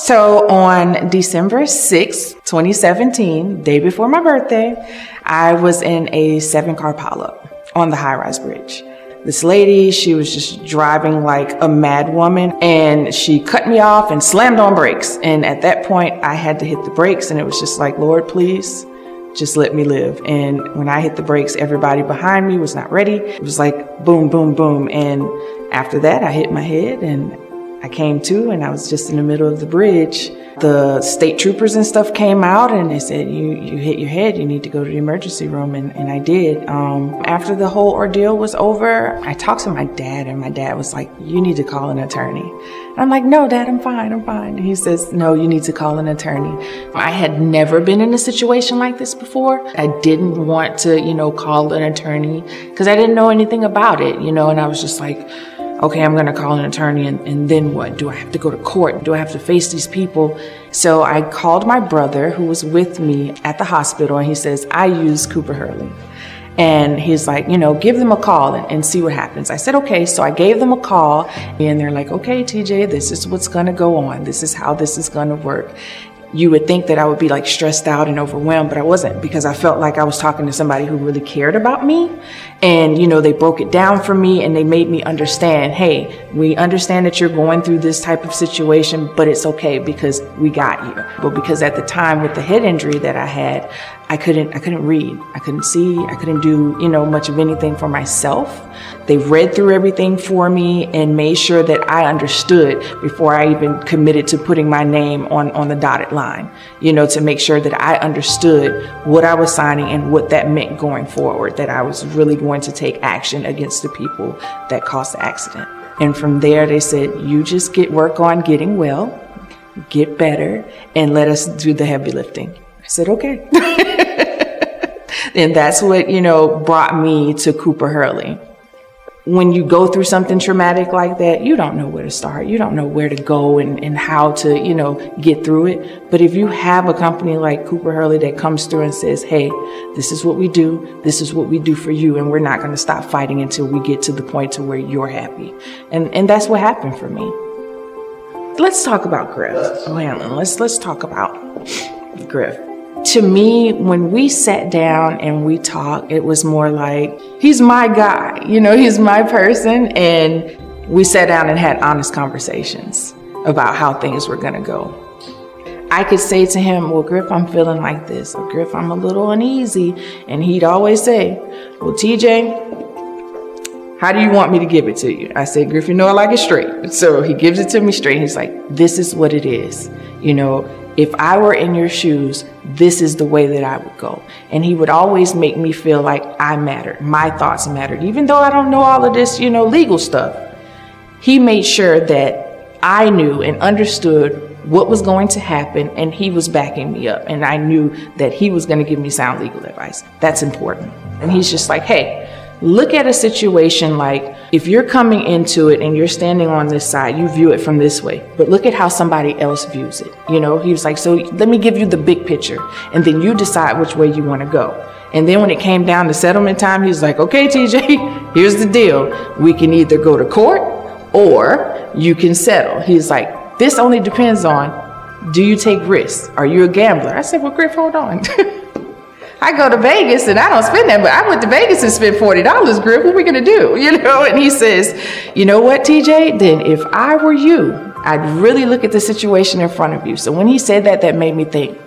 So 0.00 0.48
on 0.48 1.10
December 1.10 1.64
6th, 1.64 2.32
2017, 2.46 3.62
day 3.62 3.80
before 3.80 4.08
my 4.08 4.22
birthday, 4.22 4.74
I 5.24 5.52
was 5.52 5.82
in 5.82 6.08
a 6.14 6.40
seven 6.40 6.74
car 6.74 6.94
pileup 6.94 7.52
on 7.76 7.90
the 7.90 7.96
high 7.96 8.14
rise 8.14 8.38
bridge. 8.38 8.82
This 9.26 9.44
lady, 9.44 9.90
she 9.90 10.14
was 10.14 10.32
just 10.32 10.64
driving 10.64 11.22
like 11.22 11.54
a 11.60 11.68
mad 11.68 12.14
woman 12.14 12.52
and 12.62 13.14
she 13.14 13.40
cut 13.40 13.68
me 13.68 13.80
off 13.80 14.10
and 14.10 14.24
slammed 14.24 14.58
on 14.58 14.74
brakes. 14.74 15.18
And 15.22 15.44
at 15.44 15.60
that 15.62 15.84
point, 15.84 16.24
I 16.24 16.32
had 16.32 16.58
to 16.60 16.64
hit 16.64 16.82
the 16.82 16.90
brakes 16.92 17.30
and 17.30 17.38
it 17.38 17.44
was 17.44 17.60
just 17.60 17.78
like, 17.78 17.98
Lord, 17.98 18.26
please 18.26 18.86
just 19.36 19.58
let 19.58 19.74
me 19.74 19.84
live. 19.84 20.18
And 20.24 20.76
when 20.76 20.88
I 20.88 21.02
hit 21.02 21.14
the 21.14 21.22
brakes, 21.22 21.56
everybody 21.56 22.00
behind 22.00 22.48
me 22.48 22.56
was 22.56 22.74
not 22.74 22.90
ready. 22.90 23.16
It 23.16 23.42
was 23.42 23.58
like 23.58 24.02
boom, 24.02 24.30
boom, 24.30 24.54
boom. 24.54 24.88
And 24.90 25.28
after 25.72 26.00
that, 26.00 26.24
I 26.24 26.32
hit 26.32 26.50
my 26.50 26.62
head 26.62 27.02
and 27.02 27.49
I 27.82 27.88
came 27.88 28.20
to 28.22 28.50
and 28.50 28.62
I 28.62 28.70
was 28.70 28.90
just 28.90 29.08
in 29.08 29.16
the 29.16 29.22
middle 29.22 29.48
of 29.48 29.58
the 29.58 29.66
bridge. 29.66 30.30
The 30.60 31.00
state 31.00 31.38
troopers 31.38 31.74
and 31.76 31.86
stuff 31.86 32.12
came 32.12 32.44
out 32.44 32.70
and 32.70 32.90
they 32.90 32.98
said, 32.98 33.30
you, 33.30 33.52
you 33.54 33.78
hit 33.78 33.98
your 33.98 34.10
head, 34.10 34.36
you 34.36 34.44
need 34.44 34.62
to 34.64 34.68
go 34.68 34.84
to 34.84 34.90
the 34.90 34.98
emergency 34.98 35.48
room. 35.48 35.74
And, 35.74 35.96
and 35.96 36.10
I 36.10 36.18
did. 36.18 36.68
Um, 36.68 37.22
after 37.24 37.56
the 37.56 37.68
whole 37.68 37.92
ordeal 37.92 38.36
was 38.36 38.54
over, 38.54 39.16
I 39.24 39.32
talked 39.32 39.62
to 39.62 39.70
my 39.70 39.86
dad 39.86 40.26
and 40.26 40.38
my 40.38 40.50
dad 40.50 40.76
was 40.76 40.92
like, 40.92 41.10
you 41.18 41.40
need 41.40 41.56
to 41.56 41.64
call 41.64 41.88
an 41.88 41.98
attorney. 41.98 42.42
And 42.42 42.98
I'm 42.98 43.08
like, 43.08 43.24
no, 43.24 43.48
dad, 43.48 43.68
I'm 43.68 43.80
fine, 43.80 44.12
I'm 44.12 44.24
fine. 44.24 44.58
And 44.58 44.66
he 44.66 44.74
says, 44.74 45.12
no, 45.14 45.32
you 45.32 45.48
need 45.48 45.62
to 45.62 45.72
call 45.72 45.98
an 45.98 46.08
attorney. 46.08 46.92
I 46.94 47.10
had 47.10 47.40
never 47.40 47.80
been 47.80 48.02
in 48.02 48.12
a 48.12 48.18
situation 48.18 48.78
like 48.78 48.98
this 48.98 49.14
before. 49.14 49.66
I 49.78 49.86
didn't 50.02 50.46
want 50.46 50.78
to, 50.80 51.00
you 51.00 51.14
know, 51.14 51.32
call 51.32 51.72
an 51.72 51.82
attorney 51.82 52.42
because 52.68 52.88
I 52.88 52.96
didn't 52.96 53.14
know 53.14 53.30
anything 53.30 53.64
about 53.64 54.02
it, 54.02 54.20
you 54.20 54.32
know, 54.32 54.50
and 54.50 54.60
I 54.60 54.66
was 54.66 54.82
just 54.82 55.00
like, 55.00 55.26
okay, 55.82 56.02
I'm 56.02 56.12
going 56.12 56.26
to 56.26 56.32
call 56.32 56.58
an 56.58 56.64
attorney 56.64 57.06
and, 57.06 57.20
and, 57.26 57.48
then 57.48 57.72
what? 57.72 57.96
Do 57.96 58.10
I 58.10 58.14
have 58.14 58.32
to 58.32 58.38
go 58.38 58.50
to 58.50 58.58
court? 58.58 59.02
Do 59.02 59.14
I 59.14 59.18
have 59.18 59.32
to 59.32 59.38
face 59.38 59.72
these 59.72 59.86
people? 59.86 60.38
So 60.72 61.02
I 61.02 61.22
called 61.22 61.66
my 61.66 61.80
brother 61.80 62.30
who 62.30 62.44
was 62.44 62.64
with 62.64 63.00
me 63.00 63.30
at 63.44 63.56
the 63.56 63.64
hospital 63.64 64.18
and 64.18 64.26
he 64.26 64.34
says, 64.34 64.66
I 64.70 64.86
use 64.86 65.26
Cooper 65.26 65.54
Hurley. 65.54 65.90
And 66.58 67.00
he's 67.00 67.26
like, 67.26 67.48
you 67.48 67.56
know, 67.56 67.72
give 67.72 67.96
them 67.96 68.12
a 68.12 68.16
call 68.16 68.54
and, 68.54 68.70
and 68.70 68.84
see 68.84 69.00
what 69.00 69.14
happens. 69.14 69.50
I 69.50 69.56
said, 69.56 69.74
okay. 69.76 70.04
So 70.04 70.22
I 70.22 70.30
gave 70.30 70.58
them 70.58 70.72
a 70.72 70.80
call 70.80 71.26
and 71.28 71.80
they're 71.80 71.90
like, 71.90 72.08
okay, 72.08 72.44
TJ, 72.44 72.90
this 72.90 73.10
is 73.10 73.26
what's 73.26 73.48
going 73.48 73.66
to 73.66 73.72
go 73.72 73.96
on. 73.96 74.24
This 74.24 74.42
is 74.42 74.52
how 74.52 74.74
this 74.74 74.98
is 74.98 75.08
going 75.08 75.30
to 75.30 75.36
work 75.36 75.74
you 76.32 76.50
would 76.50 76.66
think 76.66 76.86
that 76.86 76.98
I 76.98 77.06
would 77.06 77.18
be 77.18 77.28
like 77.28 77.46
stressed 77.46 77.88
out 77.88 78.08
and 78.08 78.18
overwhelmed, 78.18 78.68
but 78.68 78.78
I 78.78 78.82
wasn't 78.82 79.20
because 79.20 79.44
I 79.44 79.54
felt 79.54 79.80
like 79.80 79.98
I 79.98 80.04
was 80.04 80.18
talking 80.18 80.46
to 80.46 80.52
somebody 80.52 80.86
who 80.86 80.96
really 80.96 81.20
cared 81.20 81.56
about 81.56 81.84
me. 81.84 82.10
And, 82.62 82.98
you 82.98 83.06
know, 83.06 83.20
they 83.20 83.32
broke 83.32 83.60
it 83.60 83.72
down 83.72 84.02
for 84.02 84.14
me 84.14 84.44
and 84.44 84.54
they 84.54 84.64
made 84.64 84.88
me 84.88 85.02
understand, 85.02 85.72
hey, 85.72 86.28
we 86.32 86.54
understand 86.56 87.06
that 87.06 87.18
you're 87.18 87.30
going 87.30 87.62
through 87.62 87.80
this 87.80 88.00
type 88.00 88.24
of 88.24 88.32
situation, 88.34 89.10
but 89.16 89.26
it's 89.26 89.44
okay 89.46 89.78
because 89.78 90.22
we 90.38 90.50
got 90.50 90.84
you. 90.84 91.04
But 91.20 91.34
because 91.34 91.62
at 91.62 91.74
the 91.74 91.82
time 91.82 92.22
with 92.22 92.34
the 92.34 92.42
head 92.42 92.64
injury 92.64 92.98
that 92.98 93.16
I 93.16 93.26
had, 93.26 93.70
I 94.10 94.16
couldn't 94.16 94.54
I 94.56 94.58
couldn't 94.58 94.84
read. 94.84 95.20
I 95.34 95.38
couldn't 95.38 95.62
see. 95.62 95.96
I 95.96 96.16
couldn't 96.16 96.40
do, 96.40 96.76
you 96.80 96.88
know, 96.88 97.06
much 97.06 97.28
of 97.28 97.38
anything 97.38 97.76
for 97.76 97.88
myself. 97.88 98.68
They 99.06 99.18
read 99.18 99.54
through 99.54 99.72
everything 99.72 100.18
for 100.18 100.50
me 100.50 100.86
and 100.86 101.16
made 101.16 101.36
sure 101.36 101.62
that 101.62 101.88
I 101.88 102.06
understood 102.06 102.80
before 103.02 103.36
I 103.36 103.52
even 103.52 103.80
committed 103.84 104.26
to 104.28 104.38
putting 104.38 104.68
my 104.68 104.82
name 104.82 105.26
on 105.26 105.52
on 105.52 105.68
the 105.68 105.76
dotted 105.76 106.10
line. 106.10 106.50
You 106.80 106.92
know, 106.92 107.06
to 107.06 107.20
make 107.20 107.38
sure 107.38 107.60
that 107.60 107.80
I 107.80 107.98
understood 107.98 108.84
what 109.06 109.24
I 109.24 109.34
was 109.34 109.54
signing 109.54 109.86
and 109.90 110.10
what 110.10 110.30
that 110.30 110.50
meant 110.50 110.76
going 110.76 111.06
forward, 111.06 111.56
that 111.58 111.70
I 111.70 111.82
was 111.82 112.04
really 112.04 112.34
going 112.34 112.62
to 112.62 112.72
take 112.72 112.98
action 113.02 113.46
against 113.46 113.84
the 113.84 113.90
people 113.90 114.32
that 114.70 114.84
caused 114.84 115.14
the 115.14 115.22
accident. 115.22 115.68
And 116.00 116.16
from 116.16 116.40
there 116.40 116.66
they 116.66 116.80
said, 116.80 117.10
"You 117.20 117.44
just 117.44 117.72
get 117.72 117.92
work 117.92 118.18
on 118.18 118.40
getting 118.40 118.76
well, 118.76 119.06
get 119.88 120.18
better, 120.18 120.64
and 120.96 121.14
let 121.14 121.28
us 121.28 121.46
do 121.46 121.72
the 121.74 121.86
heavy 121.86 122.10
lifting." 122.10 122.50
I 122.82 122.88
said, 122.88 123.08
"Okay." 123.08 123.46
and 125.34 125.54
that's 125.54 125.82
what, 125.82 126.10
you 126.10 126.20
know, 126.20 126.58
brought 126.60 126.96
me 126.96 127.34
to 127.34 127.52
Cooper 127.52 127.88
Hurley. 127.88 128.38
When 129.26 129.52
you 129.52 129.64
go 129.64 129.86
through 129.86 130.04
something 130.04 130.38
traumatic 130.38 130.88
like 130.92 131.18
that, 131.18 131.42
you 131.44 131.54
don't 131.54 131.76
know 131.76 131.86
where 131.86 132.04
to 132.04 132.10
start. 132.10 132.46
You 132.46 132.56
don't 132.56 132.74
know 132.74 132.86
where 132.86 133.08
to 133.08 133.14
go 133.14 133.58
and, 133.58 133.82
and 133.84 133.96
how 133.96 134.32
to, 134.32 134.58
you 134.58 134.74
know, 134.74 134.94
get 135.20 135.44
through 135.44 135.66
it. 135.66 136.10
But 136.10 136.20
if 136.22 136.34
you 136.34 136.46
have 136.46 136.88
a 136.88 136.94
company 136.94 137.36
like 137.36 137.66
Cooper 137.66 137.92
Hurley 137.92 138.18
that 138.18 138.38
comes 138.38 138.66
through 138.66 138.82
and 138.82 138.94
says, 138.94 139.22
hey, 139.22 139.48
this 139.94 140.10
is 140.10 140.24
what 140.24 140.36
we 140.36 140.48
do, 140.48 141.00
this 141.04 141.20
is 141.20 141.34
what 141.34 141.48
we 141.48 141.58
do 141.58 141.74
for 141.74 141.90
you, 141.90 142.16
and 142.16 142.30
we're 142.30 142.38
not 142.38 142.60
going 142.60 142.70
to 142.70 142.78
stop 142.78 143.04
fighting 143.04 143.42
until 143.42 143.66
we 143.66 143.86
get 143.86 144.00
to 144.02 144.12
the 144.12 144.22
point 144.22 144.52
to 144.52 144.62
where 144.62 144.78
you're 144.78 145.08
happy. 145.08 145.54
And, 145.92 146.12
and 146.14 146.28
that's 146.28 146.48
what 146.48 146.60
happened 146.60 146.98
for 146.98 147.10
me. 147.10 147.30
Let's 148.58 148.82
talk 148.82 149.04
about 149.04 149.34
Griff. 149.34 149.54
Oh, 149.54 149.92
let's, 150.34 150.60
let's 150.60 150.78
talk 150.78 151.02
about 151.02 151.34
Griff 152.28 152.69
to 153.06 153.22
me, 153.22 153.72
when 153.72 154.10
we 154.10 154.28
sat 154.28 154.70
down 154.70 155.20
and 155.20 155.44
we 155.44 155.58
talked, 155.58 156.12
it 156.12 156.22
was 156.22 156.44
more 156.44 156.70
like, 156.70 157.18
he's 157.40 157.60
my 157.60 157.88
guy, 157.88 158.44
you 158.46 158.60
know, 158.60 158.76
he's 158.76 158.98
my 158.98 159.22
person. 159.22 159.88
And 159.96 160.56
we 160.88 161.04
sat 161.04 161.26
down 161.26 161.48
and 161.48 161.58
had 161.58 161.80
honest 161.80 162.12
conversations 162.12 163.14
about 163.46 163.74
how 163.74 163.94
things 163.94 164.28
were 164.28 164.36
going 164.36 164.54
to 164.54 164.60
go. 164.60 165.06
I 165.92 166.04
could 166.04 166.20
say 166.20 166.46
to 166.46 166.60
him, 166.60 166.90
Well, 166.90 167.02
Griff, 167.02 167.30
I'm 167.32 167.46
feeling 167.48 167.82
like 167.82 168.06
this, 168.06 168.34
or 168.34 168.48
Griff, 168.50 168.74
I'm 168.74 168.90
a 168.90 168.94
little 168.94 169.32
uneasy. 169.32 169.94
And 170.28 170.42
he'd 170.42 170.62
always 170.62 171.02
say, 171.02 171.38
Well, 171.80 171.94
TJ, 171.94 172.78
how 174.00 174.12
do 174.12 174.20
you 174.20 174.30
want 174.30 174.52
me 174.52 174.58
to 174.60 174.66
give 174.66 174.88
it 174.88 174.96
to 174.98 175.12
you? 175.12 175.32
I 175.34 175.44
said, 175.44 175.68
Griff, 175.68 175.88
you 175.88 175.94
know 175.94 176.06
I 176.06 176.12
like 176.12 176.30
it 176.30 176.38
straight. 176.38 176.92
So 176.92 177.22
he 177.22 177.34
gives 177.34 177.58
it 177.58 177.68
to 177.70 177.80
me 177.80 177.92
straight. 177.92 178.20
He's 178.20 178.36
like, 178.36 178.52
This 178.68 178.98
is 178.98 179.14
what 179.14 179.32
it 179.32 179.44
is. 179.44 179.90
You 180.22 180.34
know, 180.34 180.62
if 181.00 181.14
I 181.14 181.38
were 181.38 181.54
in 181.54 181.74
your 181.74 181.88
shoes, 181.88 182.44
this 182.64 183.00
is 183.00 183.16
the 183.16 183.24
way 183.24 183.46
that 183.46 183.64
I 183.64 183.78
would 183.78 183.96
go. 183.96 184.22
And 184.50 184.64
he 184.64 184.74
would 184.74 184.90
always 184.90 185.34
make 185.34 185.56
me 185.56 185.72
feel 185.72 186.02
like 186.02 186.24
I 186.38 186.56
mattered, 186.56 187.00
my 187.00 187.30
thoughts 187.30 187.66
mattered, 187.66 188.02
even 188.02 188.26
though 188.26 188.38
I 188.38 188.50
don't 188.50 188.70
know 188.70 188.80
all 188.80 189.04
of 189.04 189.14
this, 189.14 189.40
you 189.40 189.50
know, 189.50 189.64
legal 189.64 189.98
stuff. 189.98 190.36
He 191.20 191.38
made 191.38 191.62
sure 191.62 192.00
that 192.00 192.78
I 192.82 193.10
knew 193.10 193.42
and 193.42 193.60
understood 193.60 194.46
what 194.64 194.88
was 194.88 195.02
going 195.02 195.28
to 195.28 195.40
happen, 195.40 195.88
and 195.90 196.12
he 196.12 196.30
was 196.30 196.48
backing 196.48 196.92
me 196.92 197.08
up. 197.08 197.24
And 197.26 197.44
I 197.44 197.56
knew 197.56 197.94
that 198.16 198.32
he 198.32 198.50
was 198.50 198.66
going 198.66 198.78
to 198.78 198.88
give 198.88 198.98
me 198.98 199.10
sound 199.10 199.40
legal 199.40 199.64
advice. 199.64 200.04
That's 200.20 200.42
important. 200.42 200.92
And 201.20 201.30
he's 201.32 201.50
just 201.50 201.68
like, 201.68 201.82
hey, 201.82 202.26
Look 202.62 202.92
at 202.92 203.06
a 203.06 203.12
situation 203.12 203.96
like 203.96 204.36
if 204.52 204.66
you're 204.66 204.82
coming 204.82 205.22
into 205.22 205.68
it 205.68 205.80
and 205.80 205.96
you're 205.96 206.08
standing 206.08 206.48
on 206.48 206.68
this 206.68 206.88
side, 206.88 207.16
you 207.16 207.26
view 207.28 207.52
it 207.52 207.58
from 207.58 207.78
this 207.78 208.02
way, 208.02 208.28
but 208.36 208.50
look 208.50 208.66
at 208.66 208.74
how 208.74 208.88
somebody 208.88 209.38
else 209.40 209.64
views 209.64 210.02
it. 210.02 210.12
You 210.28 210.40
know, 210.40 210.58
he 210.58 210.70
was 210.70 210.84
like, 210.84 210.98
so 210.98 211.14
let 211.14 211.48
me 211.48 211.56
give 211.56 211.78
you 211.78 211.86
the 211.86 211.96
big 211.96 212.26
picture 212.26 212.58
and 212.92 213.02
then 213.02 213.22
you 213.22 213.34
decide 213.34 213.78
which 213.80 213.96
way 213.96 214.12
you 214.12 214.22
want 214.22 214.42
to 214.42 214.46
go. 214.46 214.86
And 215.14 215.26
then 215.26 215.40
when 215.40 215.50
it 215.50 215.58
came 215.58 215.86
down 215.86 216.06
to 216.08 216.14
settlement 216.14 216.58
time, 216.58 216.82
he 216.82 216.88
was 216.88 217.02
like, 217.02 217.18
okay, 217.18 217.48
TJ, 217.48 218.34
here's 218.34 218.56
the 218.56 218.70
deal. 218.70 219.08
We 219.40 219.54
can 219.54 219.72
either 219.72 219.96
go 219.96 220.16
to 220.16 220.24
court 220.24 220.60
or 221.14 221.90
you 221.94 222.14
can 222.14 222.34
settle. 222.34 222.80
He's 222.80 223.08
like, 223.08 223.58
this 223.58 223.78
only 223.78 224.00
depends 224.00 224.44
on 224.44 224.90
do 225.32 225.44
you 225.44 225.56
take 225.56 225.80
risks? 225.86 226.28
Are 226.36 226.46
you 226.46 226.64
a 226.64 226.68
gambler? 226.68 227.14
I 227.14 227.20
said, 227.20 227.42
well, 227.42 227.52
Griff, 227.52 227.74
hold 227.74 227.94
on. 227.94 228.22
I 229.42 229.56
go 229.56 229.68
to 229.70 229.76
Vegas 229.78 230.28
and 230.28 230.38
I 230.38 230.48
don't 230.50 230.62
spend 230.62 230.88
that, 230.90 231.00
but 231.02 231.12
I 231.12 231.26
went 231.26 231.40
to 231.42 231.48
Vegas 231.48 231.82
and 231.82 231.90
spent 231.90 232.18
forty 232.18 232.42
dollars. 232.42 232.78
Griff, 232.78 233.04
what 233.04 233.14
are 233.14 233.16
we 233.16 233.24
gonna 233.24 233.44
do? 233.44 233.76
You 233.80 233.96
know? 233.96 234.24
And 234.24 234.38
he 234.38 234.50
says, 234.50 234.94
you 235.34 235.46
know 235.46 235.60
what, 235.60 235.82
TJ? 235.82 236.38
Then 236.38 236.60
if 236.60 236.80
I 236.92 237.16
were 237.16 237.32
you, 237.32 237.92
I'd 238.04 238.24
really 238.38 238.66
look 238.66 238.84
at 238.84 238.92
the 238.92 239.00
situation 239.00 239.60
in 239.60 239.68
front 239.70 239.94
of 239.94 240.06
you. 240.06 240.16
So 240.16 240.30
when 240.32 240.46
he 240.46 240.58
said 240.58 240.84
that, 240.84 241.00
that 241.00 241.16
made 241.16 241.34
me 241.34 241.44
think, 241.44 241.78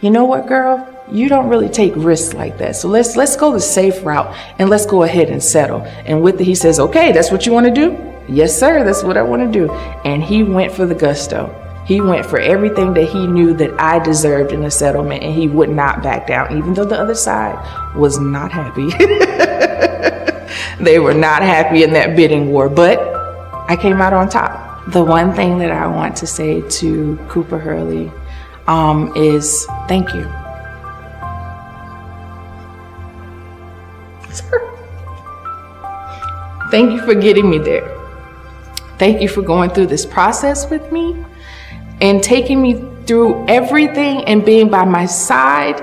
you 0.00 0.10
know 0.10 0.24
what, 0.24 0.46
girl? 0.46 0.88
You 1.10 1.28
don't 1.28 1.48
really 1.48 1.68
take 1.68 1.92
risks 1.96 2.32
like 2.32 2.56
that. 2.58 2.76
So 2.76 2.88
let's 2.88 3.14
let's 3.14 3.36
go 3.36 3.52
the 3.52 3.60
safe 3.60 4.02
route 4.04 4.34
and 4.58 4.70
let's 4.70 4.86
go 4.86 5.02
ahead 5.02 5.28
and 5.28 5.42
settle. 5.42 5.82
And 6.06 6.22
with 6.22 6.40
it, 6.40 6.44
he 6.44 6.54
says, 6.54 6.80
okay, 6.80 7.12
that's 7.12 7.30
what 7.30 7.44
you 7.44 7.52
want 7.52 7.66
to 7.66 7.72
do. 7.74 7.98
Yes, 8.28 8.58
sir. 8.58 8.84
That's 8.84 9.02
what 9.02 9.16
I 9.18 9.22
want 9.22 9.42
to 9.42 9.52
do. 9.52 9.70
And 10.04 10.22
he 10.22 10.42
went 10.42 10.72
for 10.72 10.86
the 10.86 10.94
gusto. 10.94 11.61
He 11.84 12.00
went 12.00 12.26
for 12.26 12.38
everything 12.38 12.94
that 12.94 13.08
he 13.08 13.26
knew 13.26 13.54
that 13.54 13.78
I 13.80 13.98
deserved 13.98 14.52
in 14.52 14.62
a 14.64 14.70
settlement 14.70 15.24
and 15.24 15.34
he 15.34 15.48
would 15.48 15.68
not 15.68 16.02
back 16.02 16.28
down, 16.28 16.56
even 16.56 16.74
though 16.74 16.84
the 16.84 16.98
other 16.98 17.14
side 17.14 17.58
was 17.96 18.20
not 18.20 18.52
happy. 18.52 18.90
they 20.82 21.00
were 21.00 21.14
not 21.14 21.42
happy 21.42 21.82
in 21.82 21.92
that 21.94 22.14
bidding 22.14 22.52
war, 22.52 22.68
but 22.68 23.00
I 23.68 23.76
came 23.76 24.00
out 24.00 24.12
on 24.12 24.28
top. 24.28 24.86
The 24.88 25.04
one 25.04 25.34
thing 25.34 25.58
that 25.58 25.72
I 25.72 25.86
want 25.88 26.14
to 26.16 26.26
say 26.26 26.60
to 26.60 27.16
Cooper 27.28 27.58
Hurley 27.58 28.12
um, 28.68 29.12
is 29.16 29.66
thank 29.88 30.14
you. 30.14 30.22
Thank 36.70 36.92
you 36.92 37.04
for 37.04 37.14
getting 37.14 37.50
me 37.50 37.58
there. 37.58 37.86
Thank 38.98 39.20
you 39.20 39.28
for 39.28 39.42
going 39.42 39.70
through 39.70 39.88
this 39.88 40.06
process 40.06 40.70
with 40.70 40.90
me 40.90 41.22
and 42.02 42.22
taking 42.22 42.60
me 42.60 42.84
through 43.06 43.46
everything 43.48 44.24
and 44.24 44.44
being 44.44 44.68
by 44.68 44.84
my 44.84 45.06
side 45.06 45.80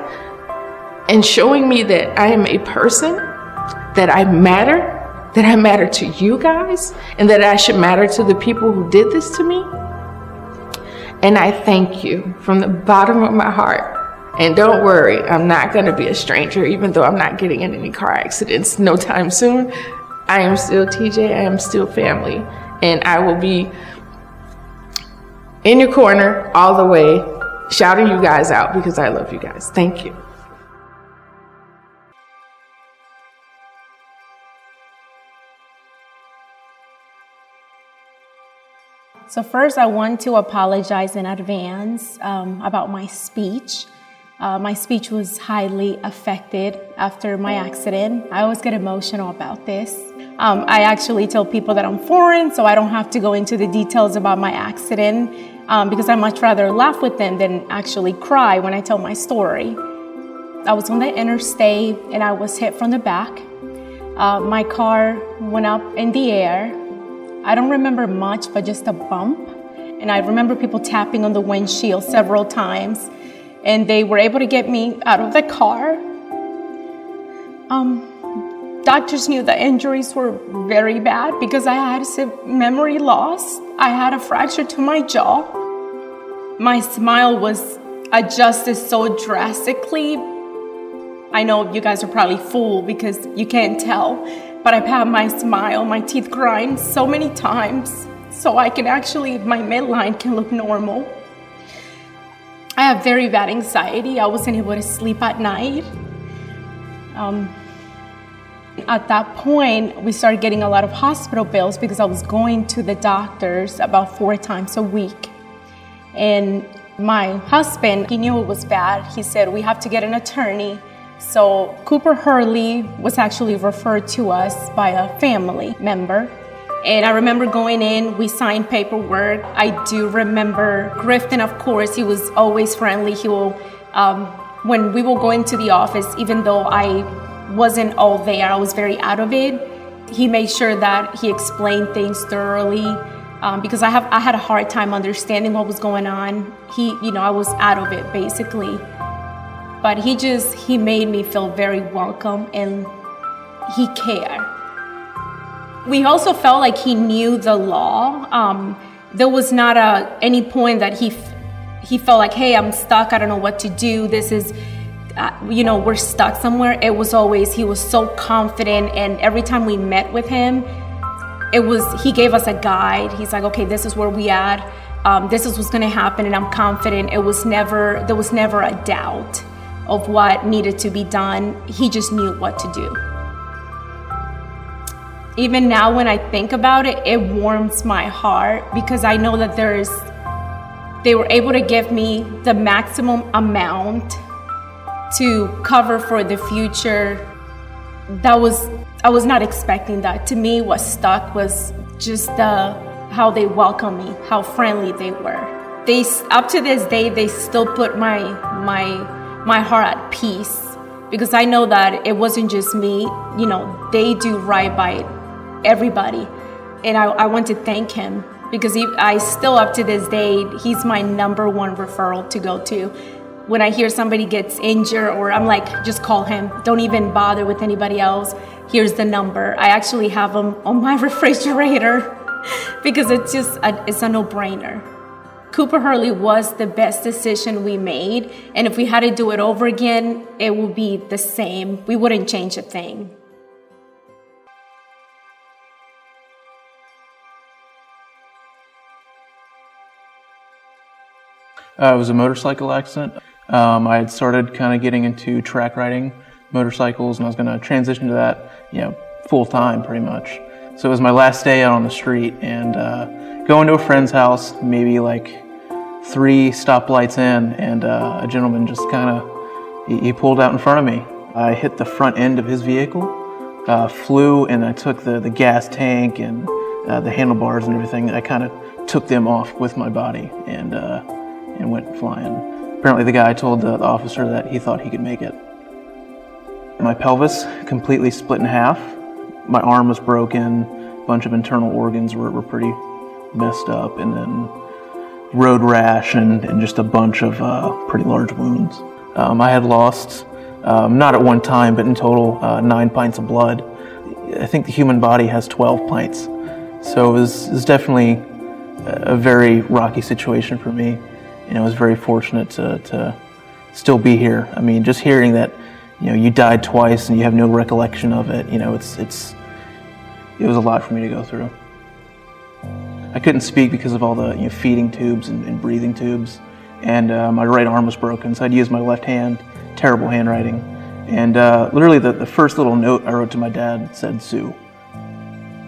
and 1.10 1.26
showing 1.26 1.68
me 1.68 1.82
that 1.84 2.20
I 2.20 2.28
am 2.28 2.46
a 2.46 2.60
person, 2.60 3.16
that 3.16 4.10
I 4.14 4.26
matter, 4.26 4.80
that 5.34 5.46
I 5.46 5.56
matter 5.56 5.88
to 5.88 6.06
you 6.06 6.38
guys, 6.38 6.94
and 7.18 7.30
that 7.30 7.42
I 7.42 7.56
should 7.56 7.78
matter 7.78 8.08
to 8.08 8.24
the 8.24 8.36
people 8.36 8.72
who 8.72 8.90
did 8.92 9.12
this 9.12 9.36
to 9.38 9.44
me. 9.44 9.64
And 11.22 11.38
I 11.38 11.52
thank 11.52 12.04
you 12.04 12.36
from 12.42 12.60
the 12.60 12.68
bottom 12.68 13.24
of 13.24 13.34
my 13.34 13.50
heart. 13.50 13.96
And 14.40 14.56
don't 14.56 14.84
worry, 14.84 15.22
I'm 15.24 15.48
not 15.48 15.74
going 15.74 15.86
to 15.86 15.94
be 15.94 16.08
a 16.08 16.16
stranger, 16.16 16.66
even 16.66 16.92
though 16.92 17.04
I'm 17.04 17.18
not 17.18 17.38
getting 17.38 17.62
in 17.62 17.74
any 17.74 17.92
car 17.92 18.12
accidents 18.12 18.78
no 18.78 18.96
time 18.96 19.32
soon. 19.32 19.72
I 20.28 20.42
am 20.42 20.56
still 20.56 20.86
TJ, 20.86 21.30
I 21.30 21.42
am 21.42 21.60
still 21.60 21.88
family. 21.88 22.38
And 22.82 23.04
I 23.04 23.20
will 23.20 23.36
be 23.36 23.70
in 25.64 25.80
your 25.80 25.92
corner 25.92 26.52
all 26.56 26.76
the 26.76 26.86
way, 26.86 27.24
shouting 27.70 28.08
you 28.08 28.22
guys 28.22 28.52
out 28.52 28.74
because 28.74 28.98
I 28.98 29.10
love 29.10 29.32
you 29.34 29.40
guys. 29.40 29.70
Thank 29.72 30.06
you. 30.06 30.16
So, 39.28 39.44
first, 39.44 39.78
I 39.78 39.86
want 39.86 40.22
to 40.22 40.38
apologize 40.38 41.16
in 41.16 41.28
advance 41.28 42.18
um, 42.22 42.64
about 42.64 42.90
my 42.90 43.06
speech. 43.06 43.86
Uh, 44.40 44.58
my 44.58 44.74
speech 44.74 45.12
was 45.12 45.38
highly 45.38 46.00
affected 46.04 46.80
after 46.98 47.38
my 47.38 47.54
accident. 47.54 48.26
I 48.32 48.42
always 48.42 48.60
get 48.60 48.74
emotional 48.74 49.30
about 49.30 49.68
this. 49.68 50.09
Um, 50.40 50.66
I 50.68 50.82
actually 50.82 51.28
tell 51.28 51.46
people 51.46 51.76
that 51.76 51.86
I'm 51.86 52.00
foreign, 52.00 52.52
so 52.52 52.66
I 52.66 52.74
don't 52.74 52.90
have 52.90 53.10
to 53.12 53.20
go 53.20 53.34
into 53.34 53.58
the 53.58 53.68
details 53.68 54.16
about 54.16 54.40
my 54.40 54.52
accident 54.52 55.30
um, 55.70 55.90
because 55.90 56.10
I 56.10 56.16
much 56.16 56.42
rather 56.42 56.72
laugh 56.72 57.02
with 57.02 57.18
them 57.18 57.38
than 57.38 57.66
actually 57.70 58.14
cry 58.14 58.58
when 58.60 58.74
I 58.74 58.82
tell 58.82 58.98
my 58.98 59.14
story. 59.14 59.76
I 60.66 60.74
was 60.74 60.90
on 60.90 61.00
the 61.00 61.14
interstate 61.14 61.98
and 62.12 62.24
I 62.24 62.32
was 62.32 62.58
hit 62.58 62.74
from 62.74 62.92
the 62.92 63.00
back. 63.00 63.32
Uh, 64.18 64.40
my 64.40 64.64
car 64.64 65.22
went 65.40 65.66
up 65.66 65.84
in 65.96 66.12
the 66.12 66.32
air 66.32 66.74
I 67.46 67.56
don't 67.56 67.70
remember 67.70 68.06
much, 68.06 68.54
but 68.54 68.66
just 68.66 68.86
a 68.88 68.94
bump. 68.94 69.40
And 69.78 70.12
I 70.12 70.20
remember 70.20 70.56
people 70.56 70.80
tapping 70.80 71.24
on 71.24 71.34
the 71.34 71.40
windshield 71.40 72.04
several 72.04 72.44
times, 72.44 73.10
and 73.64 73.90
they 73.90 74.04
were 74.04 74.18
able 74.18 74.40
to 74.40 74.46
get 74.46 74.70
me 74.70 75.00
out 75.06 75.22
of 75.22 75.34
the 75.34 75.42
car. 75.44 75.94
Um, 77.70 78.09
doctors 78.90 79.30
knew 79.30 79.44
the 79.44 79.56
injuries 79.56 80.16
were 80.16 80.32
very 80.68 81.00
bad 81.00 81.40
because 81.40 81.68
I 81.68 81.76
had 81.76 82.02
memory 82.48 82.98
loss. 82.98 83.60
I 83.78 83.90
had 83.90 84.16
a 84.16 84.20
fracture 84.20 84.64
to 84.64 84.82
my 84.82 85.04
jaw. 85.04 85.38
My 86.58 86.80
smile 86.80 87.38
was 87.38 87.78
adjusted 88.12 88.76
so 88.76 89.16
drastically. 89.26 90.16
I 91.32 91.44
know 91.44 91.72
you 91.72 91.82
guys 91.82 92.04
are 92.04 92.08
probably 92.08 92.38
fooled 92.52 92.88
because 92.88 93.28
you 93.36 93.46
can't 93.46 93.80
tell 93.80 94.10
but 94.64 94.74
I've 94.74 94.86
had 94.86 95.08
my 95.08 95.28
smile, 95.28 95.86
my 95.86 96.02
teeth 96.02 96.32
grind 96.32 96.80
so 96.80 97.06
many 97.06 97.30
times 97.36 98.08
so 98.32 98.58
I 98.58 98.70
can 98.72 98.88
actually, 98.88 99.38
my 99.38 99.60
midline 99.60 100.20
can 100.20 100.36
look 100.36 100.52
normal. 100.52 101.08
I 102.76 102.82
have 102.82 103.04
very 103.04 103.30
bad 103.30 103.50
anxiety. 103.50 104.20
I 104.20 104.26
wasn't 104.26 104.58
able 104.58 104.74
to 104.74 104.82
sleep 104.82 105.22
at 105.22 105.40
night. 105.40 105.86
Um, 107.16 107.54
at 108.88 109.08
that 109.08 109.36
point, 109.36 110.02
we 110.02 110.12
started 110.12 110.42
getting 110.42 110.64
a 110.64 110.70
lot 110.70 110.84
of 110.84 110.92
hospital 110.92 111.46
bills 111.46 111.78
because 111.78 112.00
I 112.00 112.06
was 112.06 112.22
going 112.24 112.68
to 112.68 112.84
the 112.84 112.96
doctors 112.96 113.80
about 113.80 114.18
four 114.18 114.38
times 114.38 114.78
a 114.78 114.82
week. 114.82 115.30
And 116.16 116.66
my 116.98 117.38
husband, 117.38 118.10
he 118.10 118.18
knew 118.18 118.40
it 118.40 118.48
was 118.48 118.66
bad. 118.66 119.06
He 119.14 119.24
said, 119.24 119.52
We 119.52 119.62
have 119.62 119.80
to 119.82 119.90
get 119.90 120.04
an 120.04 120.14
attorney 120.14 120.80
so 121.20 121.78
Cooper 121.84 122.16
Hurley 122.16 122.84
was 122.98 123.18
actually 123.18 123.58
referred 123.58 124.08
to 124.10 124.32
us 124.32 124.70
by 124.70 124.92
a 124.92 125.20
family 125.20 125.76
member. 125.80 126.32
And 126.86 127.06
I 127.06 127.12
remember 127.12 127.46
going 127.46 127.82
in, 127.82 128.18
we 128.18 128.30
signed 128.30 128.70
paperwork. 128.70 129.44
I 129.44 129.84
do 129.84 130.08
remember 130.08 130.92
Grifton, 130.96 131.44
of 131.44 131.60
course, 131.60 131.94
he 131.94 132.04
was 132.04 132.30
always 132.32 132.74
friendly. 132.74 133.14
He 133.14 133.28
will, 133.28 133.60
um, 133.94 134.28
when 134.64 134.94
we 134.94 135.02
will 135.02 135.18
go 135.18 135.32
into 135.32 135.58
the 135.58 135.72
office, 135.72 136.08
even 136.18 136.46
though 136.46 136.64
I 136.64 137.04
wasn't 137.52 137.96
all 137.96 138.24
there, 138.24 138.50
I 138.50 138.56
was 138.56 138.74
very 138.74 139.00
out 139.00 139.20
of 139.20 139.34
it. 139.34 139.60
He 140.10 140.28
made 140.28 140.50
sure 140.50 140.76
that 140.76 141.20
he 141.20 141.30
explained 141.30 141.94
things 141.94 142.24
thoroughly 142.26 142.86
um, 143.42 143.62
because 143.62 143.84
I 143.84 143.90
have 143.90 144.06
I 144.12 144.20
had 144.20 144.36
a 144.36 144.40
hard 144.40 144.70
time 144.70 144.94
understanding 144.94 145.54
what 145.54 145.68
was 145.68 145.80
going 145.80 146.08
on. 146.08 146.54
He, 146.76 146.90
you 147.04 147.12
know, 147.12 147.22
I 147.22 147.30
was 147.30 147.48
out 147.60 147.78
of 147.78 147.92
it 147.94 148.12
basically. 148.12 148.78
But 149.82 149.98
he 149.98 150.16
just 150.16 150.54
he 150.56 150.78
made 150.78 151.08
me 151.08 151.24
feel 151.24 151.50
very 151.50 151.82
welcome 151.82 152.50
and 152.54 152.86
he 153.76 153.88
cared. 153.96 154.46
We 155.88 156.04
also 156.04 156.34
felt 156.34 156.60
like 156.60 156.78
he 156.78 156.96
knew 156.96 157.38
the 157.38 157.56
law. 157.56 158.28
Um, 158.32 158.78
there 159.14 159.30
was 159.30 159.52
not 159.52 159.78
a 159.78 160.18
any 160.22 160.42
point 160.42 160.80
that 160.82 161.00
he 161.00 161.14
he 161.82 161.98
felt 161.98 162.20
like 162.20 162.34
hey 162.34 162.56
i'm 162.56 162.72
stuck. 162.72 163.14
I 163.14 163.18
don't 163.18 163.30
know 163.30 163.38
what 163.38 163.58
to 163.60 163.70
do. 163.70 164.08
This 164.08 164.32
is 164.32 164.54
you 165.50 165.64
know 165.64 165.78
we're 165.78 165.96
stuck 165.96 166.42
somewhere 166.42 166.80
it 166.82 166.96
was 166.96 167.14
always 167.14 167.54
he 167.54 167.64
was 167.64 167.80
so 167.80 168.08
confident 168.16 168.92
and 168.96 169.20
every 169.20 169.42
time 169.42 169.66
we 169.66 169.78
met 169.78 170.12
with 170.14 170.28
him 170.28 170.64
it 171.54 171.60
was 171.60 171.84
he 172.04 172.12
gave 172.12 172.34
us 172.34 172.48
a 172.48 172.54
guide 172.54 173.12
he's 173.14 173.34
like 173.34 173.44
okay 173.44 173.66
this 173.66 173.86
is 173.86 173.96
where 173.96 174.10
we 174.10 174.30
at 174.30 174.60
um, 175.06 175.30
this 175.30 175.46
is 175.46 175.58
what's 175.58 175.70
going 175.70 175.82
to 175.82 175.90
happen 175.90 176.26
and 176.26 176.36
i'm 176.36 176.52
confident 176.52 177.12
it 177.12 177.20
was 177.20 177.46
never 177.46 178.04
there 178.08 178.16
was 178.16 178.32
never 178.32 178.62
a 178.62 178.84
doubt 178.86 179.44
of 179.90 180.08
what 180.08 180.46
needed 180.46 180.78
to 180.80 180.90
be 180.90 181.04
done. 181.04 181.60
He 181.68 181.90
just 181.90 182.14
knew 182.14 182.40
what 182.40 182.60
to 182.60 182.72
do. 182.72 182.96
Even 185.36 185.68
now, 185.68 185.94
when 185.94 186.08
I 186.08 186.18
think 186.30 186.52
about 186.52 186.86
it, 186.86 187.06
it 187.06 187.20
warms 187.20 187.84
my 187.84 188.08
heart 188.08 188.64
because 188.74 189.04
I 189.04 189.18
know 189.18 189.36
that 189.38 189.56
there's, 189.56 189.90
they 191.04 191.16
were 191.16 191.28
able 191.30 191.52
to 191.54 191.62
give 191.62 191.92
me 191.92 192.24
the 192.44 192.54
maximum 192.54 193.24
amount 193.34 194.14
to 195.18 195.48
cover 195.64 196.00
for 196.00 196.24
the 196.24 196.38
future. 196.38 197.26
That 198.22 198.40
was, 198.40 198.68
I 199.04 199.10
was 199.10 199.26
not 199.26 199.42
expecting 199.42 200.02
that. 200.02 200.28
To 200.28 200.36
me, 200.36 200.62
what 200.62 200.80
stuck 200.80 201.36
was 201.36 201.74
just 201.98 202.28
the, 202.38 202.74
how 203.12 203.32
they 203.32 203.46
welcomed 203.46 203.98
me, 204.04 204.16
how 204.28 204.42
friendly 204.42 204.92
they 204.92 205.12
were. 205.12 205.84
They, 205.86 206.04
up 206.30 206.48
to 206.50 206.62
this 206.62 206.84
day, 206.86 207.10
they 207.10 207.28
still 207.28 207.66
put 207.66 207.98
my, 207.98 208.20
my 208.64 209.20
my 209.46 209.62
heart 209.62 209.88
at 209.88 210.12
peace 210.12 210.62
because 211.10 211.34
I 211.34 211.46
know 211.46 211.66
that 211.66 212.06
it 212.06 212.16
wasn't 212.16 212.52
just 212.52 212.76
me. 212.76 213.02
You 213.38 213.46
know, 213.46 213.90
they 213.92 214.14
do 214.14 214.38
right 214.38 214.76
by 214.76 215.04
everybody. 215.66 216.28
And 216.84 216.98
I, 216.98 217.06
I 217.06 217.26
want 217.26 217.48
to 217.48 217.56
thank 217.56 217.92
him 217.92 218.24
because 218.52 218.74
he, 218.74 218.86
I 218.98 219.18
still, 219.18 219.56
up 219.56 219.74
to 219.76 219.84
this 219.84 220.08
day, 220.10 220.46
he's 220.60 220.86
my 220.86 221.02
number 221.02 221.50
one 221.50 221.76
referral 221.76 222.30
to 222.30 222.40
go 222.40 222.64
to. 222.66 222.92
When 223.50 223.64
I 223.64 223.72
hear 223.72 223.90
somebody 223.90 224.26
gets 224.26 224.60
injured, 224.60 225.10
or 225.10 225.32
I'm 225.32 225.48
like, 225.48 225.84
just 225.84 226.04
call 226.04 226.24
him. 226.24 226.52
Don't 226.64 226.82
even 226.82 227.12
bother 227.12 227.48
with 227.48 227.64
anybody 227.64 228.00
else. 228.00 228.36
Here's 228.70 228.94
the 228.94 229.04
number. 229.04 229.56
I 229.58 229.70
actually 229.70 230.10
have 230.10 230.36
him 230.36 230.54
on 230.68 230.84
my 230.84 230.94
refrigerator 231.02 232.16
because 232.84 233.10
it's 233.10 233.34
just 233.34 233.58
a, 233.64 233.84
it's 233.88 234.04
a 234.04 234.08
no-brainer. 234.08 234.84
Cooper 235.52 235.80
Hurley 235.80 236.12
was 236.12 236.58
the 236.58 236.68
best 236.68 237.04
decision 237.04 237.64
we 237.64 237.76
made. 237.76 238.32
And 238.54 238.68
if 238.68 238.78
we 238.78 238.86
had 238.86 239.00
to 239.00 239.10
do 239.10 239.32
it 239.32 239.40
over 239.40 239.66
again, 239.66 240.28
it 240.38 240.56
would 240.56 240.76
be 240.76 240.98
the 240.98 241.18
same. 241.18 241.84
We 241.88 241.96
wouldn't 241.96 242.30
change 242.30 242.56
a 242.56 242.62
thing. 242.62 243.18
Uh, 251.80 251.96
it 251.96 251.98
was 251.98 252.10
a 252.10 252.14
motorcycle 252.14 252.72
accident. 252.72 253.14
Um, 253.50 253.88
I 253.88 253.98
had 253.98 254.12
started 254.12 254.54
kind 254.54 254.76
of 254.76 254.82
getting 254.82 255.06
into 255.06 255.42
track 255.42 255.76
riding 255.76 256.14
motorcycles, 256.52 257.18
and 257.18 257.26
I 257.26 257.30
was 257.30 257.36
going 257.36 257.48
to 257.48 257.60
transition 257.60 258.08
to 258.08 258.14
that, 258.14 258.52
you 258.72 258.82
know, 258.82 258.98
full 259.28 259.46
time 259.46 259.84
pretty 259.84 260.06
much. 260.06 260.40
So 260.78 260.88
it 260.88 260.92
was 260.92 261.02
my 261.02 261.12
last 261.12 261.44
day 261.44 261.64
out 261.64 261.74
on 261.74 261.84
the 261.84 261.90
street, 261.90 262.36
and 262.42 262.76
uh, 262.76 263.44
going 263.46 263.68
to 263.68 263.74
a 263.74 263.80
friend's 263.80 264.12
house, 264.12 264.54
maybe 264.62 265.00
like 265.00 265.28
three 266.06 266.52
stoplights 266.52 267.18
in, 267.18 267.54
and 267.54 267.84
uh, 267.84 268.22
a 268.24 268.28
gentleman 268.28 268.68
just 268.68 268.90
kind 268.90 269.10
of 269.10 269.88
he, 269.88 270.00
he, 270.00 270.14
pulled 270.14 270.40
out 270.40 270.54
in 270.54 270.60
front 270.60 270.80
of 270.80 270.86
me. 270.86 271.04
I 271.36 271.54
hit 271.54 271.78
the 271.78 271.86
front 271.86 272.18
end 272.20 272.38
of 272.38 272.46
his 272.46 272.62
vehicle, 272.62 273.64
uh, 273.68 273.88
flew, 273.88 274.46
and 274.46 274.64
I 274.64 274.74
took 274.74 275.04
the, 275.04 275.20
the 275.20 275.30
gas 275.30 275.68
tank 275.68 276.20
and 276.20 276.48
uh, 276.88 277.02
the 277.02 277.12
handlebars 277.12 277.66
and 277.66 277.74
everything. 277.74 278.12
I 278.12 278.22
kind 278.22 278.44
of 278.44 278.88
took 278.88 279.08
them 279.08 279.28
off 279.28 279.54
with 279.60 279.76
my 279.76 279.90
body 279.90 280.32
and 280.46 280.74
uh, 280.74 281.04
and 281.60 281.70
went 281.70 281.98
flying. 281.98 282.59
Apparently, 282.80 283.04
the 283.04 283.12
guy 283.12 283.34
told 283.34 283.60
the, 283.60 283.78
officer 283.80 284.30
that 284.30 284.48
he 284.48 284.58
thought 284.58 284.80
he 284.80 284.90
could 284.90 285.02
make 285.02 285.22
it. 285.22 285.36
My 286.80 286.94
pelvis 286.94 287.44
completely 287.68 288.10
split 288.10 288.40
in 288.40 288.46
half. 288.46 288.80
My 289.46 289.60
arm 289.60 289.90
was 289.90 290.00
broken. 290.00 290.64
A 290.64 291.06
bunch 291.06 291.26
of 291.26 291.34
internal 291.34 291.76
organs 291.76 292.16
were, 292.16 292.32
were 292.32 292.42
pretty 292.42 292.74
messed 293.34 293.68
up, 293.68 294.00
and 294.00 294.16
then 294.16 294.48
road 295.34 295.62
rash 295.62 296.16
and, 296.16 296.46
and 296.46 296.62
just 296.62 296.78
a 296.78 296.84
bunch 296.84 297.22
of 297.22 297.42
uh, 297.42 297.70
pretty 297.88 298.06
large 298.06 298.32
wounds. 298.32 298.78
Um, 299.16 299.42
I 299.42 299.50
had 299.50 299.66
lost, 299.66 300.26
um, 300.64 300.98
not 300.98 301.16
at 301.16 301.22
one 301.22 301.42
time, 301.42 301.76
but 301.76 301.86
in 301.86 301.94
total, 301.94 302.42
uh, 302.42 302.62
nine 302.62 302.90
pints 302.90 303.18
of 303.18 303.28
blood. 303.28 303.62
I 304.40 304.46
think 304.46 304.66
the 304.66 304.72
human 304.72 305.02
body 305.02 305.28
has 305.28 305.50
12 305.50 305.90
pints. 305.90 306.24
So 306.82 307.10
it 307.10 307.20
was, 307.20 307.50
it 307.50 307.54
was 307.54 307.66
definitely 307.66 308.24
a 308.86 309.18
very 309.18 309.60
rocky 309.62 310.00
situation 310.00 310.58
for 310.58 310.72
me. 310.72 310.98
You 311.50 311.56
know, 311.56 311.64
I 311.64 311.66
was 311.66 311.74
very 311.74 311.96
fortunate 311.96 312.50
to, 312.52 312.78
to 312.78 313.16
still 313.74 313.98
be 313.98 314.16
here. 314.16 314.48
I 314.56 314.62
mean, 314.62 314.84
just 314.84 315.00
hearing 315.00 315.34
that, 315.34 315.52
you 316.00 316.08
know, 316.08 316.14
you 316.14 316.30
died 316.30 316.62
twice 316.62 317.10
and 317.10 317.18
you 317.18 317.24
have 317.24 317.34
no 317.34 317.50
recollection 317.50 318.14
of 318.14 318.30
it, 318.30 318.48
you 318.50 318.60
know, 318.60 318.76
it's, 318.76 318.98
it's, 318.98 319.34
it 320.40 320.46
was 320.46 320.56
a 320.56 320.62
lot 320.62 320.84
for 320.84 320.94
me 320.94 321.02
to 321.02 321.10
go 321.10 321.24
through. 321.24 321.50
I 323.16 323.20
couldn't 323.20 323.42
speak 323.42 323.72
because 323.72 323.94
of 323.94 324.04
all 324.04 324.14
the 324.14 324.36
you 324.36 324.44
know, 324.44 324.50
feeding 324.50 324.92
tubes 324.92 325.30
and, 325.30 325.44
and, 325.46 325.60
breathing 325.60 325.96
tubes, 325.96 326.40
and 326.84 327.12
uh, 327.12 327.32
my 327.32 327.44
right 327.44 327.66
arm 327.66 327.88
was 327.88 327.96
broken, 327.96 328.36
so 328.36 328.46
I'd 328.46 328.54
use 328.54 328.70
my 328.70 328.80
left 328.80 329.04
hand. 329.04 329.44
Terrible 329.76 330.08
handwriting, 330.08 330.60
and 331.08 331.36
uh, 331.36 331.72
literally 331.74 331.98
the, 331.98 332.12
the 332.12 332.26
first 332.26 332.58
little 332.58 332.76
note 332.76 333.04
I 333.06 333.14
wrote 333.14 333.32
to 333.32 333.38
my 333.38 333.50
dad 333.50 333.96
said 333.96 334.22
Sue. 334.22 334.54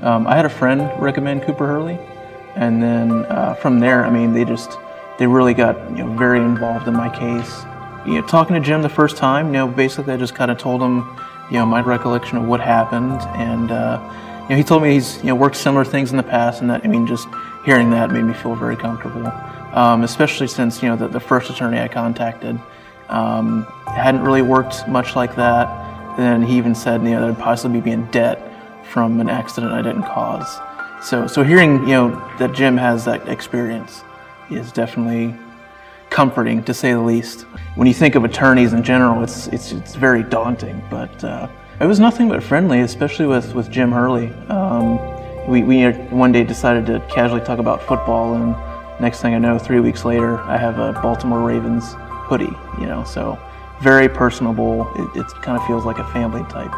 Um, 0.03 0.27
I 0.27 0.35
had 0.35 0.45
a 0.45 0.49
friend 0.49 0.91
recommend 1.01 1.43
Cooper 1.43 1.65
Hurley, 1.65 1.97
and 2.55 2.83
then 2.83 3.25
uh, 3.25 3.55
from 3.55 3.79
there, 3.79 4.05
I 4.05 4.11
mean, 4.11 4.33
they 4.33 4.45
just 4.45 4.77
they 5.21 5.27
really 5.27 5.53
got 5.53 5.77
you 5.91 6.03
know 6.03 6.17
very 6.17 6.39
involved 6.39 6.87
in 6.87 6.95
my 6.95 7.07
case. 7.07 7.63
You 8.07 8.19
know, 8.19 8.27
talking 8.27 8.55
to 8.55 8.59
Jim 8.59 8.81
the 8.81 8.89
first 8.89 9.17
time, 9.17 9.45
you 9.45 9.51
know, 9.53 9.67
basically 9.67 10.13
I 10.15 10.17
just 10.17 10.33
kind 10.33 10.49
of 10.49 10.57
told 10.57 10.81
him, 10.81 11.07
you 11.51 11.59
know, 11.59 11.65
my 11.67 11.79
recollection 11.79 12.39
of 12.39 12.47
what 12.47 12.59
happened, 12.59 13.21
and 13.37 13.69
uh, 13.69 13.99
you 14.45 14.49
know, 14.49 14.55
he 14.55 14.63
told 14.63 14.81
me 14.81 14.93
he's 14.93 15.17
you 15.17 15.25
know 15.25 15.35
worked 15.35 15.57
similar 15.57 15.85
things 15.85 16.09
in 16.09 16.17
the 16.17 16.23
past, 16.23 16.61
and 16.61 16.71
that 16.71 16.83
I 16.83 16.87
mean, 16.87 17.05
just 17.05 17.27
hearing 17.67 17.91
that 17.91 18.09
made 18.09 18.23
me 18.23 18.33
feel 18.33 18.55
very 18.55 18.75
comfortable, 18.75 19.27
um, 19.73 20.01
especially 20.03 20.47
since 20.47 20.81
you 20.81 20.89
know 20.89 20.95
the, 20.95 21.07
the 21.07 21.19
first 21.19 21.51
attorney 21.51 21.79
I 21.79 21.87
contacted 21.87 22.59
um, 23.09 23.65
hadn't 23.85 24.23
really 24.23 24.41
worked 24.41 24.87
much 24.87 25.15
like 25.15 25.35
that. 25.35 25.67
And 26.17 26.43
he 26.43 26.57
even 26.57 26.73
said 26.73 27.03
you 27.03 27.11
know 27.11 27.21
that 27.21 27.29
I'd 27.29 27.39
possibly 27.39 27.79
be 27.79 27.91
in 27.91 28.09
debt 28.09 28.41
from 28.91 29.19
an 29.19 29.29
accident 29.29 29.71
I 29.71 29.83
didn't 29.83 30.01
cause. 30.01 30.59
So 31.07 31.27
so 31.27 31.43
hearing 31.43 31.87
you 31.87 31.93
know 31.93 32.09
that 32.39 32.53
Jim 32.53 32.75
has 32.77 33.05
that 33.05 33.29
experience 33.29 34.01
is 34.51 34.71
definitely 34.71 35.35
comforting 36.09 36.63
to 36.63 36.73
say 36.73 36.93
the 36.93 36.99
least. 36.99 37.41
When 37.75 37.87
you 37.87 37.93
think 37.93 38.15
of 38.15 38.23
attorneys 38.23 38.73
in 38.73 38.83
general, 38.83 39.23
it's 39.23 39.47
it's 39.47 39.71
it's 39.71 39.95
very 39.95 40.23
daunting, 40.23 40.81
but. 40.89 41.23
Uh, 41.23 41.47
it 41.81 41.87
was 41.87 41.99
nothing 41.99 42.29
but 42.29 42.43
friendly, 42.43 42.81
especially 42.81 43.25
with, 43.25 43.55
with 43.55 43.71
Jim 43.71 43.91
Hurley. 43.91 44.27
Um, 44.49 44.99
we, 45.49 45.63
we 45.63 45.89
one 46.11 46.31
day 46.31 46.43
decided 46.43 46.85
to 46.85 46.99
casually 47.11 47.41
talk 47.41 47.57
about 47.57 47.81
football, 47.81 48.35
and 48.35 48.55
next 49.01 49.21
thing 49.21 49.33
I 49.33 49.39
know, 49.39 49.57
three 49.57 49.79
weeks 49.79 50.05
later, 50.05 50.37
I 50.41 50.57
have 50.57 50.77
a 50.77 50.93
Baltimore 51.01 51.41
Ravens 51.41 51.95
hoodie, 51.97 52.55
you 52.79 52.85
know, 52.85 53.03
so 53.03 53.39
very 53.81 54.07
personable. 54.07 54.87
It, 54.93 55.21
it 55.21 55.27
kind 55.41 55.57
of 55.57 55.65
feels 55.65 55.83
like 55.83 55.97
a 55.97 56.07
family 56.13 56.43
type 56.51 56.71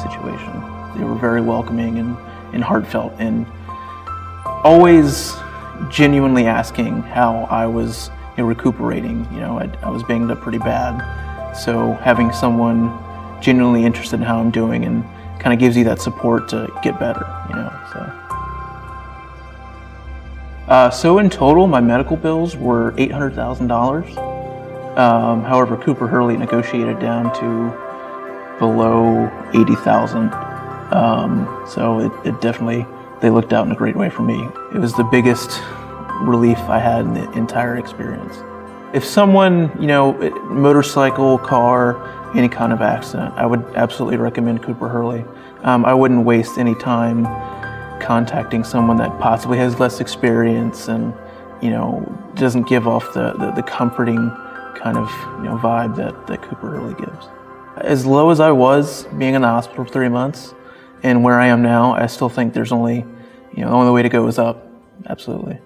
situation. 0.00 0.52
They 0.96 1.02
were 1.02 1.16
very 1.16 1.40
welcoming 1.40 1.98
and, 1.98 2.16
and 2.52 2.62
heartfelt, 2.62 3.12
and 3.18 3.46
always 4.62 5.32
genuinely 5.90 6.46
asking 6.46 7.02
how 7.02 7.46
I 7.50 7.66
was 7.66 8.10
you 8.36 8.42
know, 8.42 8.48
recuperating. 8.48 9.26
You 9.32 9.40
know, 9.40 9.58
I, 9.58 9.70
I 9.82 9.90
was 9.90 10.02
banged 10.04 10.30
up 10.30 10.40
pretty 10.40 10.58
bad, 10.58 11.54
so 11.54 11.92
having 11.94 12.32
someone 12.32 12.98
genuinely 13.40 13.84
interested 13.84 14.16
in 14.16 14.22
how 14.22 14.38
I'm 14.38 14.50
doing 14.50 14.84
and 14.84 15.04
kind 15.38 15.52
of 15.52 15.58
gives 15.58 15.76
you 15.76 15.84
that 15.84 16.00
support 16.00 16.48
to 16.48 16.72
get 16.82 16.98
better, 16.98 17.26
you 17.50 17.56
know. 17.56 17.70
So, 17.92 17.98
uh, 20.68 20.90
so 20.90 21.18
in 21.18 21.28
total, 21.28 21.66
my 21.66 21.80
medical 21.80 22.16
bills 22.16 22.56
were 22.56 22.94
eight 22.96 23.12
hundred 23.12 23.34
thousand 23.34 23.66
dollars. 23.66 24.16
Um, 24.96 25.42
however, 25.42 25.76
Cooper 25.76 26.06
Hurley 26.06 26.36
negotiated 26.36 27.00
down 27.00 27.34
to 27.34 28.58
below 28.58 29.30
eighty 29.54 29.74
thousand. 29.76 30.32
Um, 30.92 31.64
so 31.68 31.98
it, 32.00 32.12
it 32.28 32.40
definitely 32.40 32.86
they 33.24 33.30
looked 33.30 33.54
out 33.54 33.64
in 33.64 33.72
a 33.72 33.74
great 33.74 33.96
way 33.96 34.10
for 34.10 34.20
me. 34.20 34.46
It 34.74 34.78
was 34.78 34.92
the 34.92 35.02
biggest 35.02 35.62
relief 36.20 36.58
I 36.68 36.78
had 36.78 37.06
in 37.06 37.14
the 37.14 37.32
entire 37.32 37.78
experience. 37.78 38.36
If 38.92 39.02
someone, 39.02 39.74
you 39.80 39.86
know, 39.86 40.12
motorcycle, 40.50 41.38
car, 41.38 42.36
any 42.36 42.50
kind 42.50 42.70
of 42.70 42.82
accident, 42.82 43.32
I 43.34 43.46
would 43.46 43.64
absolutely 43.76 44.18
recommend 44.18 44.62
Cooper 44.62 44.90
Hurley. 44.90 45.24
Um, 45.62 45.86
I 45.86 45.94
wouldn't 45.94 46.26
waste 46.26 46.58
any 46.58 46.74
time 46.74 47.24
contacting 47.98 48.62
someone 48.62 48.98
that 48.98 49.18
possibly 49.20 49.56
has 49.56 49.80
less 49.80 50.00
experience 50.00 50.88
and 50.88 51.14
you 51.62 51.70
know 51.70 52.04
doesn't 52.34 52.68
give 52.68 52.86
off 52.86 53.14
the, 53.14 53.32
the, 53.32 53.52
the 53.52 53.62
comforting 53.62 54.30
kind 54.76 54.98
of 54.98 55.08
you 55.38 55.44
know 55.44 55.56
vibe 55.56 55.96
that, 55.96 56.26
that 56.26 56.42
Cooper 56.42 56.72
Hurley 56.72 56.92
gives. 56.92 57.26
As 57.78 58.04
low 58.04 58.28
as 58.28 58.38
I 58.38 58.50
was 58.50 59.04
being 59.16 59.32
in 59.32 59.40
the 59.40 59.48
hospital 59.48 59.86
for 59.86 59.90
three 59.90 60.10
months 60.10 60.54
and 61.02 61.24
where 61.24 61.40
I 61.40 61.46
am 61.46 61.62
now, 61.62 61.94
I 61.94 62.06
still 62.06 62.28
think 62.28 62.52
there's 62.52 62.72
only 62.72 63.06
you 63.56 63.62
know 63.62 63.70
the 63.70 63.76
only 63.76 63.92
way 63.92 64.02
to 64.02 64.08
go 64.08 64.26
is 64.26 64.38
up. 64.38 64.66
Absolutely. 65.08 65.58